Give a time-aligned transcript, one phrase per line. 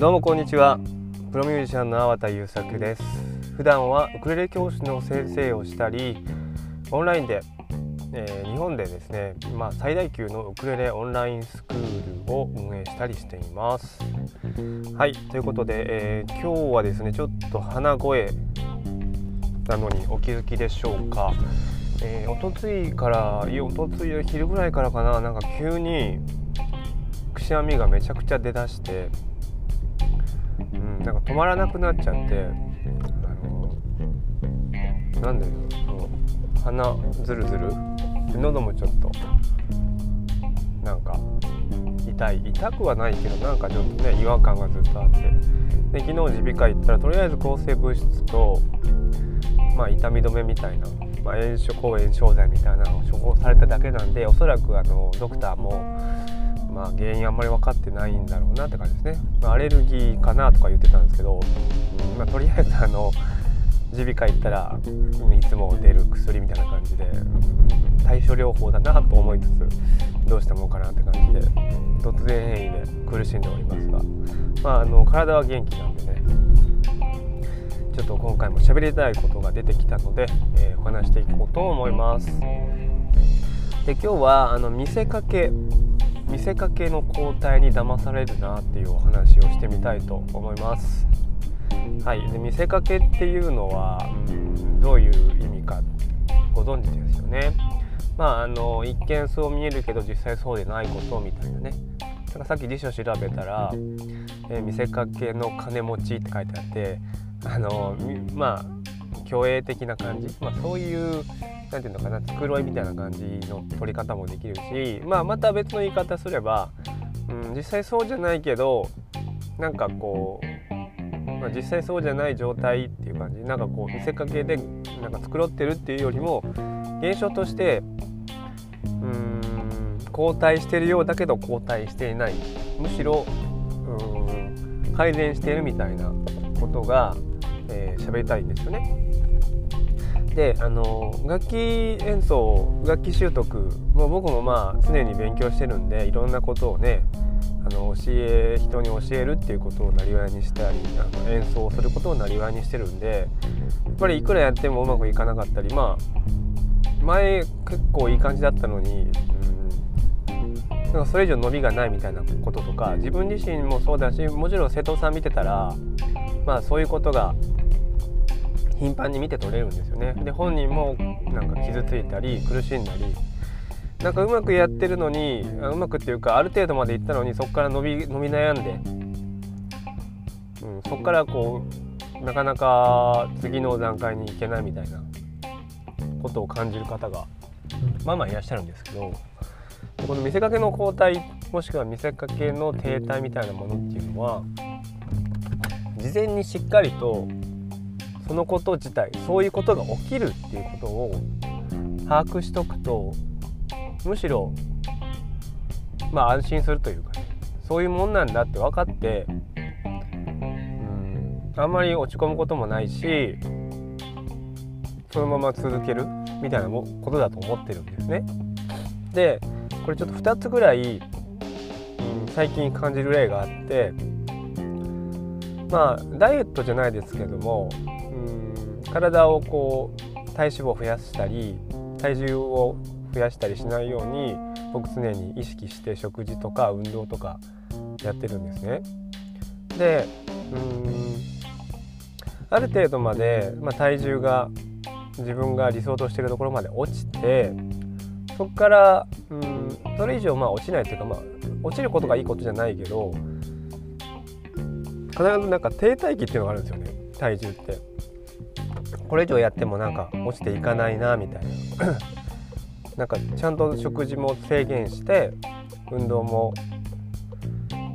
[0.00, 0.80] どうもこんにちは。
[1.30, 3.02] プロミュージシャンの粟田優作です。
[3.54, 6.24] 普段はウクレレ教師の先生をしたり
[6.90, 7.42] オンラインで、
[8.14, 13.98] えー、日本でですね、まあ、最大級のウクレレオンラインスクールを運営したりしています。
[14.96, 18.30] はいということで、えー、今日はですねちょっと鼻声
[19.68, 21.34] なのにお気づきでしょうか。
[22.02, 25.20] えー、おとついからいやおとつい昼ぐらいからかな。
[25.20, 26.20] なんか急に
[27.34, 29.10] くしゃみがめちゃくちゃ出だして
[30.72, 32.46] うん、なんか止まらなくなっちゃって
[33.24, 33.76] あの
[35.20, 35.52] なんだよ
[36.62, 37.72] 鼻ずるずる
[38.38, 39.10] 喉もちょっと
[40.84, 41.18] なんか
[42.06, 45.18] 痛い痛くはないけどなんかちょっとね違和感がずっとあって
[45.92, 48.60] で昨日耳鼻科行ったらとりあえず抗生物質と、
[49.76, 50.86] まあ、痛み止めみたいな、
[51.24, 55.72] まあ、炎症抗炎症剤みたいなのを処方されただけなんでおそらくあのドクターも
[56.80, 63.12] まあ、原因あんまり分かってないんだろうなって感じですね、まあ、アレルギーかなとか言ってたんですけど、うんまあ、とりあえずあの
[63.92, 64.78] 耳鼻科行ったら
[65.36, 69.68] いつも出る薬みたいな感じで、うん、対処療法だなと思いつつ
[70.26, 71.40] どうしたもんかなって感じで
[72.00, 74.00] 突然変異で苦しんでおりますが、
[74.62, 76.22] まあ、あの体は元気なんでね
[77.94, 80.24] ちょっと今回も喋りたいことが出てきたので、
[80.56, 82.26] えー、お話していこうと思います。
[83.84, 85.50] で今日はあの見せかけ
[86.30, 91.06] 見せかけの交代に騙されるなっていうお話をしてみたいと思います。
[92.04, 95.82] はい、で見せかけっていうのは、うん、どういう意味か
[96.54, 97.52] ご存知ですよね。
[98.16, 101.72] まあ、あの一見そう見えるけど実際そうでないことみたいなね。
[102.26, 103.72] だからさっき辞書調べたら、
[104.50, 107.00] えー、見せかけの金持ちって書いてあって
[107.44, 107.96] あの
[108.34, 108.64] まあ
[109.28, 111.24] 虚栄的な感じ、まあ、そういう
[111.70, 116.70] 何ていうのかな繕いみたいな感じの取り方もできるし、まあ、また別の言い方すれば、
[117.28, 118.88] うん、実際そうじゃないけど
[119.58, 124.56] なんかこう、まあ、実際そうじゃない状態っていう感じなんかこう見せかけで
[125.00, 126.42] なんか繕ってるっていうよりも
[127.02, 127.82] 現象として
[128.84, 132.34] うん後退してるようだけど後退していない
[132.78, 136.12] むしろうん改善しているみたいな
[136.60, 139.09] ことが喋、えー、りたいんですよね。
[140.34, 147.02] であの楽器演奏楽器習得も僕もまあ常に勉強してるんでいろんなことをね
[147.64, 153.28] あの教え人に教えるっていうことをなりわいにしたりあの演奏することをなりわいにしてるんで
[153.86, 159.10] やっぱりいくらやってもうまくいかなかったりまあ前結構いい感じだったのに、
[160.28, 160.54] うん、
[160.84, 165.74] なんかそれ以上伸びがないみたいなこととか自分自身もそうだしもちろん瀬戸さん見てたら
[166.46, 167.34] まあそういうことが
[168.80, 170.14] 頻繁に見て取れるんですよね。
[170.24, 170.96] で本人も
[171.32, 173.14] なんか傷ついたり苦しんだり
[174.02, 178.80] なんかうまくやってるのにうまくっていうかある程度までいったのにそこから伸び伸び悩んで、
[180.62, 181.62] うん、そこからこ
[182.20, 185.02] うなかなか次の段階に行けないみたいな
[186.22, 187.26] ことを感じる方が
[188.06, 189.12] まあまあいらっしゃるんですけど
[190.06, 194.42] この見せかけの交代もしくは見せかけの停滞みたいなものっていうのは
[195.98, 197.28] 事前にしっかりと
[198.30, 201.20] そのこと自体そういうことが起きるっていうことを
[202.04, 203.12] 把握しとくと
[204.04, 204.54] むしろ
[206.12, 207.26] まあ安心するというかね
[207.66, 209.42] そういうもんなんだって分かってうん
[211.56, 213.36] あんまり落ち込むこともないし
[215.10, 216.06] そのまま続ける
[216.40, 218.22] みたいなことだと思ってるんですね。
[219.12, 219.40] で
[219.84, 221.00] これちょっと2つぐらい、うん、
[222.28, 223.92] 最近感じる例があって
[225.68, 227.68] まあダイエットじゃないですけども
[228.92, 231.56] 体をこう体脂肪を増やしたり
[231.98, 232.76] 体重を
[233.12, 234.36] 増やしたりしないように
[234.72, 237.38] 僕常に意識して食事とか運動とか
[238.02, 238.82] やってるんですね。
[239.78, 240.06] で
[240.52, 241.16] うん
[242.52, 244.50] ある程度まで、まあ、体重が
[245.18, 247.52] 自分が理想としてるところまで落ちて
[248.36, 251.18] そこからうんそれ以上まあ落ちないというか、まあ、
[251.62, 253.12] 落ちることがいいことじゃないけど
[255.10, 257.89] 必ずなんか停滞期っていうのがあるんですよね体重って。
[259.10, 261.98] これ以上やってもなんか落ちていかないなみたいな
[262.96, 265.32] なんかちゃんと食事も制限して
[265.90, 266.54] 運動も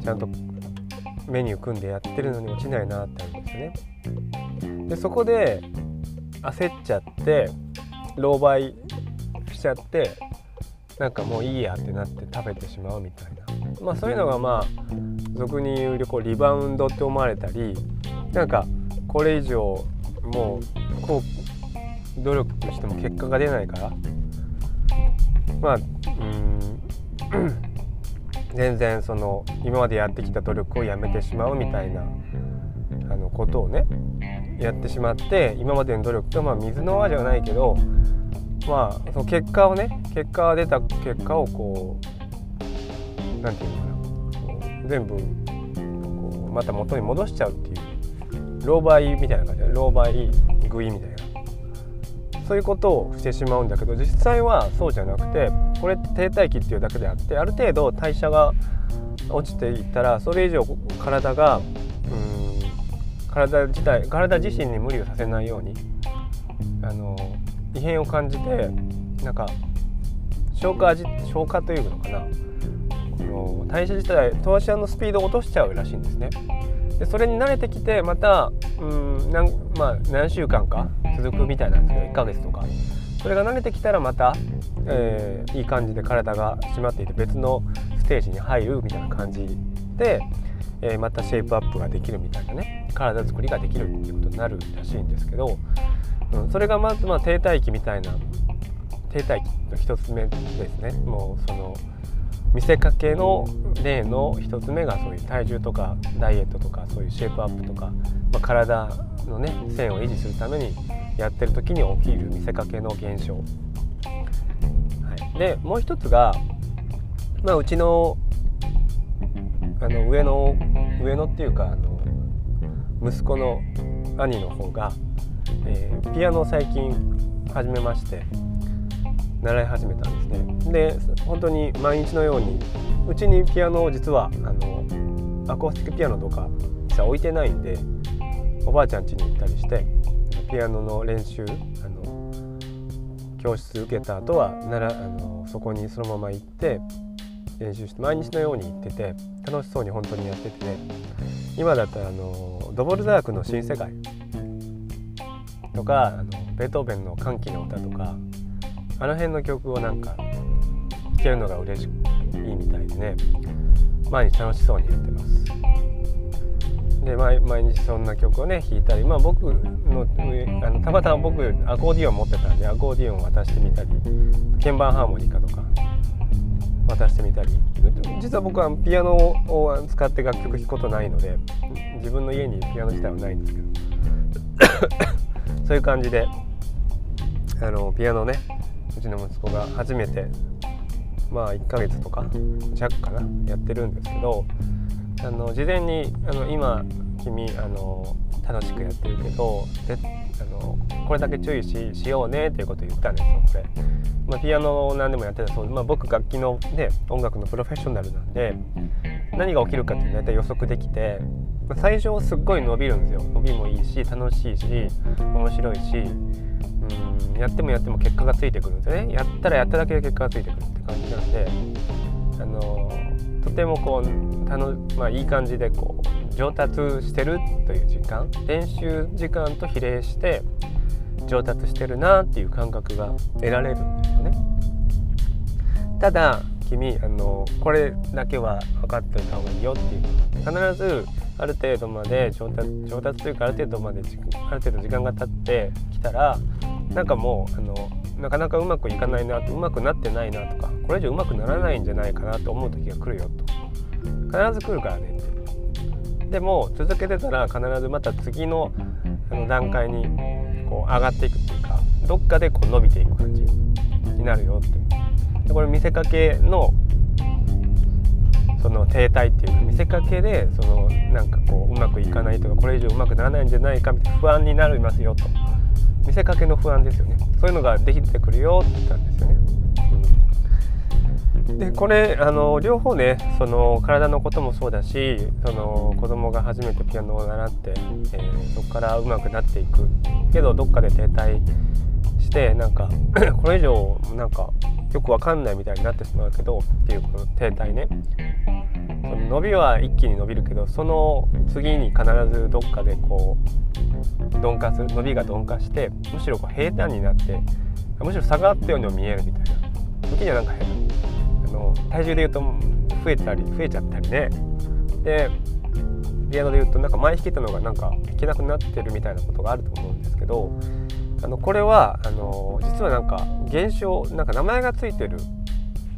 [0.03, 0.27] ちゃんと
[1.29, 4.87] メニュー組んでやってるのに落ちないなってあるんですよね。
[4.89, 5.61] でそこで
[6.41, 7.49] 焦っちゃって
[8.17, 8.73] 狼狽
[9.53, 10.09] しちゃって
[10.99, 14.65] なんかもういいやってなって食べてしまうみたいなまあそういうのがまあ
[15.33, 17.73] 俗に言うこうリバウンドって思われたり
[18.33, 18.65] なんか
[19.07, 19.85] これ以上
[20.33, 21.21] もうこ
[22.17, 23.91] う努力しても結果が出ないから。
[25.61, 26.59] まあうん。
[28.55, 32.03] 全然その今までやってきた努力をやめてしまうみたいな
[33.09, 33.85] あのことをね
[34.59, 37.75] やってしまって今までの努力とまあ水の泡じゃないけど
[38.67, 43.95] まあその結果をね結果が出た結果をこう何て言うのかな。
[44.87, 47.74] 全部こうまた元に戻しちゃうっていう。
[48.65, 51.15] 狼狽みたいな感じで狼狽食いみたいな。
[52.47, 55.49] そういうことをしてしまうんだけど実際はそうじゃなくて
[55.81, 58.53] これ停滞期っていうだけであってある程度代謝が
[59.29, 60.63] 落ちていったらそれ以上
[61.03, 65.73] 体がうん体自体体自身に無理をさせないように
[66.83, 67.15] あの
[67.73, 68.69] 異変を感じて
[69.23, 69.47] なんか
[70.53, 72.19] 消化消化というのかな。
[73.17, 76.29] この代謝自体投資のスピードを落としちゃうらしいんですね。
[76.99, 82.63] でそれに慣れてきてまたうんなん、まあ、何週間か続くみたいなんですけど1ヶ月とか。
[83.25, 84.35] それが慣れてきたらまた、
[84.85, 87.63] えー、いい感じで体が締まっていて別の
[87.97, 89.47] ステージに入るみたいな感じ
[89.97, 90.21] で、
[90.83, 95.57] えー、またシェイプアップができるみたいなね体作りができるっていうことになるらしいんですけど、
[96.33, 98.13] うん、それがまずまあ停滞期みたいな
[99.09, 100.91] 停滞期の一つ目ですね。
[101.03, 101.75] もうその
[102.55, 103.45] 見せかけの
[103.83, 107.87] 例の1つ目がそういう体重とかダイエットとかそういうシェイプアップとか、
[108.31, 108.89] まあ、体
[109.27, 110.73] のね線を維持するために
[111.17, 113.41] やってる時に起きる見せかけの現象、は
[115.35, 116.31] い、でもう一つが、
[117.43, 118.17] まあ、うちの
[119.81, 120.55] あの上の
[121.03, 121.99] 上のっていうかあの
[123.05, 123.59] 息子の
[124.17, 124.93] 兄の方が、
[125.65, 126.93] えー、ピアノを最近
[127.53, 128.44] 始めまして。
[129.45, 130.71] 習い始めたんですね。
[130.71, 132.59] で本当に毎日のように
[133.07, 134.85] うちにピアノを実はあの
[135.47, 136.49] アコースティックピアノとか
[136.89, 137.77] 実は置いてないんで
[138.65, 139.85] おばあちゃん家に行ったりして
[140.49, 141.45] ピアノの練習
[141.83, 142.31] あの
[143.37, 146.79] 教室受けた後はならあのそこにそのまま行って
[147.59, 149.15] 練習して毎日のように行ってて
[149.45, 150.77] 楽しそうに本当にやってて、ね、
[151.55, 153.91] 今だったらあのドボルザークの「新世界」
[155.75, 156.23] とかあの
[156.55, 158.15] ベートーベンの「歓喜の歌」とか
[158.99, 160.15] あの辺の曲をなんか
[161.17, 161.87] 聴けるのが嬉しい
[162.37, 163.15] みたいでね。
[164.09, 165.25] 毎日楽しそうにやってます。
[167.03, 170.07] で毎日そんな曲をね弾いたりまあ僕の
[170.63, 173.89] あのたまたま僕アコーディオン持ってたんでアコーディオン渡してみたり
[174.63, 175.63] 鍵盤ハーモニカとか
[176.87, 177.49] 渡してみたり。
[178.19, 181.37] 実は僕はピアノを使って楽曲弾くことないので
[181.97, 183.65] 自分の家にピアノ自体はないんですけど。
[185.67, 186.27] そういう感じで
[187.61, 188.33] あのピアノね
[188.97, 190.25] うちの息子が初めて
[191.31, 192.25] まあ1ヶ月とか
[192.75, 194.45] 弱かなやってるんですけど
[195.23, 196.83] あの事前にあの今
[197.23, 198.15] 君あの
[198.47, 199.97] 楽しくやってるけどで
[200.41, 200.77] あの
[201.07, 203.95] これだけ注意ししようねっていうことを言ったんですよこれ。
[204.27, 208.55] まあ、ピアノを何でもやってたそうで、まあ、僕楽器の、ね、音楽のプロフェッショナルなんで
[209.33, 211.19] 何が起きるかっていうのは大体予測できて、
[211.67, 214.65] まあ、最初すっごい伸びるんですよ伸びもいいし楽しいし
[215.19, 216.03] 面白いし
[216.89, 221.47] うんやってもやっても結果がついてくるんですよねやったらやっただけで結果がついてくるって感じなんで
[222.41, 222.91] あの
[223.43, 230.41] とてもこうたの、まあ、いい感じでこう上達してるという時間練習時間と比例して
[231.27, 234.37] 上達してるなっていう感覚が得られるんですよね。
[235.99, 241.05] ただ君あのこれだけは分かっておいた方がいいよっていう必ず
[241.37, 246.37] ある程度まで上達上達というかある程度まである程度時間が経ってきたら
[246.95, 247.75] なんかもうあの
[248.17, 253.45] なかなかうまくいかないなとうまくなってないなとかこれ以上うまくならないんじゃないかなと思う時が来るよと。
[254.25, 256.25] 必ず来るからねって。
[256.27, 258.71] でも続けてたら必ずまた次の
[259.29, 260.05] あの段階に
[260.69, 265.47] こう上がっていくっていうかどっかでこう伸びていく感じになるよって。
[265.49, 266.73] でこれ見せかけの
[268.61, 275.25] その停滞っていうか見せかけでそのなんかこううまくいかないとかこれ以上うまくならないんじゃないかみたいな不安になりますよと。
[276.05, 277.17] 見せかけの不安ですよね。
[277.39, 279.35] そういうのができてくるよって言ったんですよね。
[281.49, 287.73] うん、でこれあの両方ねその体のこともそうだしその子供が初めてピアノを習って、
[288.13, 289.87] えー、そこから上手くなっていく。
[290.31, 291.41] けどどっかで停滞
[292.19, 292.89] してなんか
[293.41, 294.49] これ以上なんか
[294.93, 297.87] よくわかんないみたいになってしまうけどっていうこの停滞ね。
[299.15, 303.37] 伸びは一気に伸びるけどその次に必ずどっかでこ
[304.33, 307.39] う鈍化する伸びが鈍化してむしろこう平坦になって
[307.99, 309.65] むしろ下がったようにも見えるみたいな。
[310.09, 310.53] 時にはなんか
[311.47, 312.41] あの体重で言うと
[313.03, 314.29] 増えたり増えちゃったりね。
[315.03, 315.29] で
[316.31, 320.51] ピアノで言うとなんか前弾けたのがなんか弾けなくなってるみたいなことがあると思うんですけど
[321.23, 325.17] あのこれはあの実はなんか現象なんか名前がついてる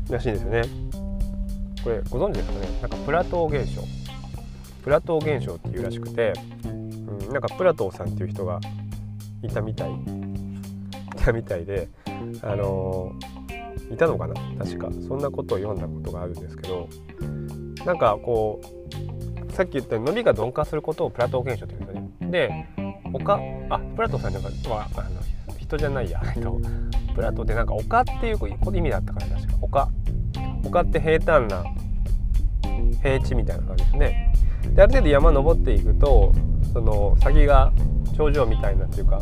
[0.10, 0.62] らしいんですよね。
[1.88, 2.68] これご存知ですかね？
[2.82, 3.82] なんかプラトー現象。
[4.84, 6.34] プラトー現象っていうらしくて、
[6.66, 8.60] うん、なんかプラトーさんっていう人が
[9.42, 9.92] いたみたい。
[9.94, 9.96] い
[11.16, 11.88] たみたいで
[12.42, 14.34] あのー、いたのかな？
[14.58, 14.90] 確か。
[15.08, 16.90] そんなことを読んだことがあるんですけど
[17.86, 18.60] なんかこ
[19.50, 22.32] うさっき言ったように伸びが鈍化することをプラトー現象って言うんですよね。
[22.32, 22.66] で
[23.14, 23.40] 丘
[23.70, 26.20] あプラトーさんなんかはあの人じゃないや。
[27.16, 28.38] プラトーってなんか丘っていう
[28.76, 29.54] 意味だったから確か。
[29.62, 29.90] 丘。
[30.66, 31.64] 丘って平坦な
[33.08, 34.34] 平地みたいな感じですね。
[34.74, 36.34] である程度山登っていくと
[36.74, 37.72] その先が
[38.16, 39.22] 頂上みたいなっていうか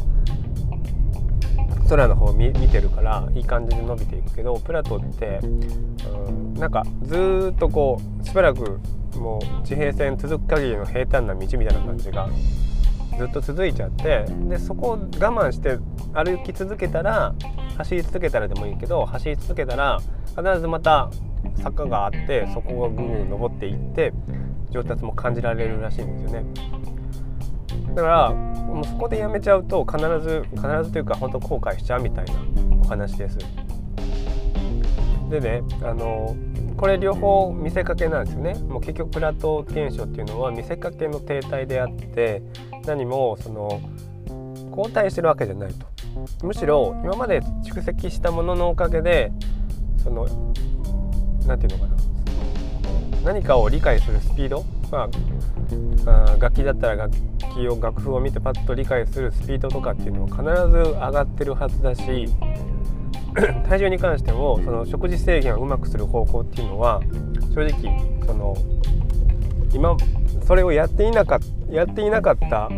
[1.88, 8.80] 空の方見見てるからいい感じで伸びていくけどプラトって、うん、なんかずっとこうしばらく
[9.18, 12.28] もう地平線続く限りの平坦な道みたいな感じが
[13.18, 15.78] ずっと続いちゃってでそこを我慢して
[16.14, 17.34] 歩き続けたら
[17.78, 20.00] 走り続けたらでもいいけど走り続けたら
[20.36, 21.10] 必ずまた
[21.62, 24.14] 坂があってそこがぐんぐん登っていって
[24.72, 26.46] 上達も感じられるらしいんですよね。
[27.96, 32.34] だからもうそこでやめちゃうと必ず必ずというか本当後悔しちゃうみたいな
[32.82, 33.38] お話です。
[35.30, 36.36] でねあの
[36.78, 42.42] これ両方見せかけなんですよねもう結局プラトー現象っていうのは見せかけの停滞であって
[42.86, 43.82] 何もその
[44.72, 45.88] 後退してるわけじゃないと
[46.44, 49.32] むしろ今まで蓄積したもののおかげで
[49.98, 50.28] その
[51.46, 52.06] 何て言うのかな。
[53.26, 55.10] 何かを理解するスピード、ま
[56.06, 57.12] あ、あ楽器だったら楽
[57.56, 62.28] 器を楽譜を見てパッと理解するスピードとかっていうのは必ず上がってるはずだし
[63.68, 67.02] 体重に関してもその食事制限をうまくする方法っていうのは
[67.56, 68.56] 正直その
[69.74, 69.98] 今
[70.46, 72.70] それをやっていなかやっていなかった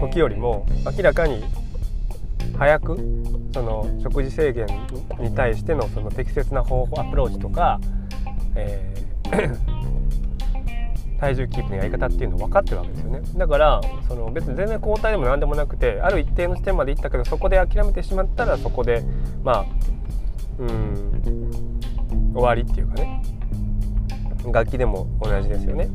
[0.00, 1.44] 時よりも明らかに
[2.58, 2.96] 早く
[3.52, 4.66] その食事制限
[5.20, 7.80] に対してのその適切な方法アプローチとか、
[8.54, 9.04] えー
[11.18, 13.22] 体重キープのやり方っていうの分かってるわけですよね。
[13.36, 19.02] だからその別に全然交代でも何でもなくてある一定の地点まで行ったけどそこで諦めてしまったらそこで
[19.42, 19.64] まあ
[20.58, 21.80] うん
[22.34, 23.22] 終わりっていうかね。
[24.52, 25.88] 楽器でも同じですよね。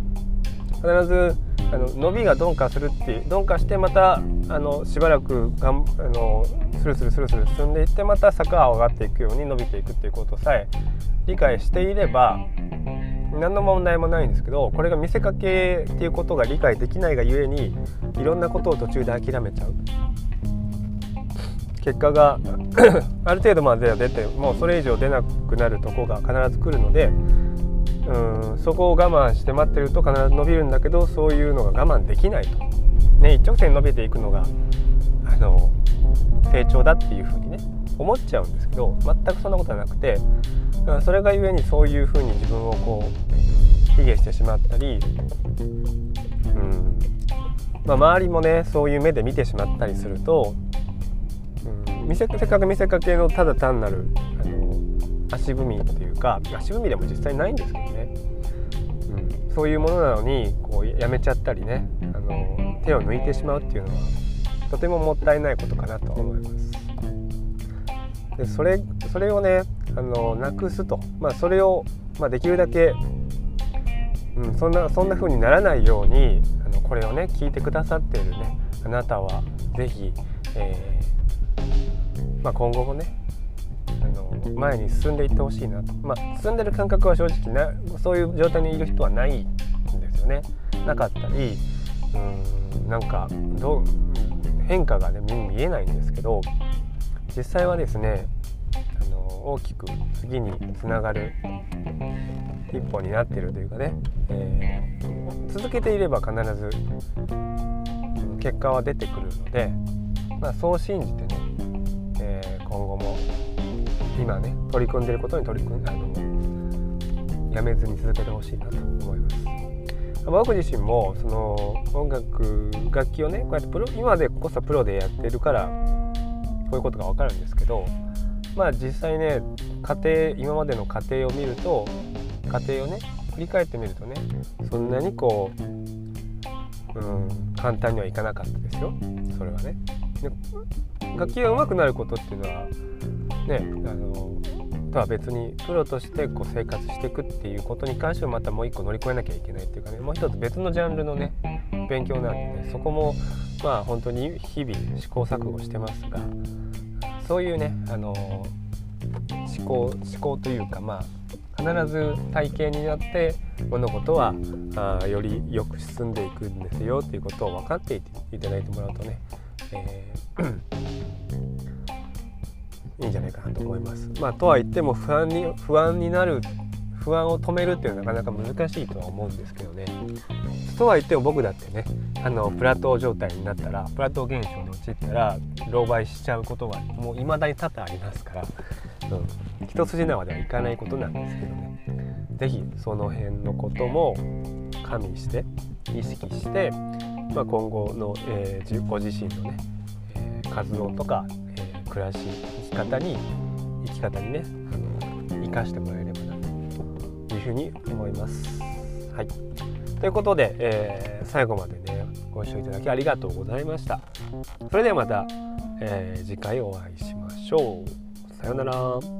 [0.75, 1.35] 必ず
[1.71, 4.19] あの伸びが鈍化するっていう鈍化してまたあ
[4.59, 6.45] のしばらくがんあの
[6.81, 10.67] スルスルスルスル進んでいってまた坂が上がっていくように伸びていくっていうことさえ
[11.27, 12.39] 理解していれば
[13.33, 17.75] 何の問題もないんですけどこれが見せかけっていうことが理解できないがゆえに
[18.19, 19.73] いろんなことを途中で諦めちゃう。
[21.81, 22.39] 結果が
[23.25, 27.09] ある程度までは出てもうそれ以上出なくなるとこが必ず来るので
[28.09, 32.57] うんそこを我慢して待ってると必ず伸びるんだけどそういうのが我慢できないと、
[33.19, 34.43] ね、一直線伸びていくのが
[35.25, 35.71] あの
[36.51, 37.57] 成長だっていうふうにね
[37.97, 40.17] 思っちゃうんですけど全くそんなことはなくて
[41.03, 44.99] それがゆえにそういうふうに自分をこう卑下してしまったり、
[45.59, 46.99] うん
[47.85, 50.55] まあ、周りもねそういう目で見てしまったりすると、
[51.89, 54.07] うん、見せせっかく見せかけのただ単なる
[54.41, 54.68] あの
[55.31, 58.13] 足踏みっていうか足踏みでも実際ないんですけどね、
[59.47, 64.01] うん、そういうものなのにこうやめちゃったりねあの手を抜いてしまうっていうのは
[64.69, 66.69] とてももったいないことかなと思います。
[68.37, 68.81] でそれ
[69.11, 69.63] それをね
[69.97, 71.83] あのなくすと、まあ、それを、
[72.19, 72.93] まあ、できるだけ、
[74.37, 79.43] うん、そんなそんな風にならないようにあのこれをね聞いてくださっているねあなたは
[79.77, 80.13] 是非、
[80.55, 83.05] えー、まあ、今後もね
[84.55, 89.55] 前に進んでいってほしいなと、まあ、進んでる感覚は正直なそういう状態にいる人はないん
[89.99, 90.41] ですよね。
[90.85, 91.57] なかったり
[92.13, 93.27] うんなんか
[93.59, 93.83] どう
[94.67, 96.41] 変化がね見えないんですけど
[97.35, 98.27] 実際はですね
[99.01, 101.33] あの大きく次につながる
[102.71, 103.93] 一歩になってるというかね、
[104.29, 106.69] えー、続けていれば必ず
[108.39, 109.71] 結果は出てくるので、
[110.39, 111.28] まあ、そう信じてね、
[114.19, 119.35] 今ね取り組んでることに取り組んあのやめずに続けてほしいなと思います。
[120.25, 121.55] 僕自身もその
[121.93, 125.67] 音楽楽器をねこうやってプロ今でこそプロでやってるから
[126.69, 127.85] こういうことが分かるんですけど
[128.55, 129.41] まあ実際ね
[129.81, 131.85] 家庭今までの家庭を見ると
[132.47, 132.99] 家庭をね
[133.33, 134.15] 振り返ってみるとね
[134.69, 138.93] そんなにこう、うん、簡単にはいかなかったですよ
[139.37, 139.75] それはね。
[141.17, 142.67] 楽器が上手くなることっていうのは
[143.49, 144.29] ねあの
[144.89, 151.33] とは別にプロとしてこう生活していくっていうことに関してはまたもう一個乗り越えなきゃいけないっていうかねもう一つ別のジャンルのね
[151.89, 153.13] 勉強なんでそこも
[153.63, 156.19] まあ本当に日々試行錯誤してますが
[157.27, 161.19] そういうねあの思考思考というかまあ
[161.57, 163.35] 必ず体験になって
[163.69, 164.33] 物事は
[165.01, 168.01] あよりよく進んでいくんですよっていうことを分かって
[168.31, 169.19] いただいてもらうとね、
[169.73, 170.59] えー、
[173.01, 174.09] いいんじゃないかなと思います。
[174.19, 176.41] まあ、とは言っても不安に不安になる
[176.99, 179.85] 不安を止めるっていうのはなかなか難しいとは思うんですけどね。
[180.77, 181.85] とは言っても僕だってね
[182.23, 185.37] あのプラトー状態になったらプラトー現象に陥ったら
[185.67, 188.43] 狼狽しちゃうことがもう未だに多々ありますから、
[189.11, 194.15] うん、一筋縄ではいかないことなんですけどね是非その辺のことも
[194.83, 195.43] 加味して
[195.93, 196.71] 意識して、
[197.33, 199.57] まあ、今後の、えー、ご自身のね、
[200.15, 202.19] え、活動とか、えー、暮らし
[202.69, 203.17] き方に
[203.85, 206.35] 生き方にねあの生かしてもらえればな
[207.27, 208.61] というふうに思います。
[209.15, 209.27] はい。
[209.99, 214.01] ということで、えー、最後までねご視聴いただきありがとうございました。
[214.69, 215.25] それではまた、
[215.81, 218.33] えー、次回お会いしましょう。
[218.41, 219.18] さようなら。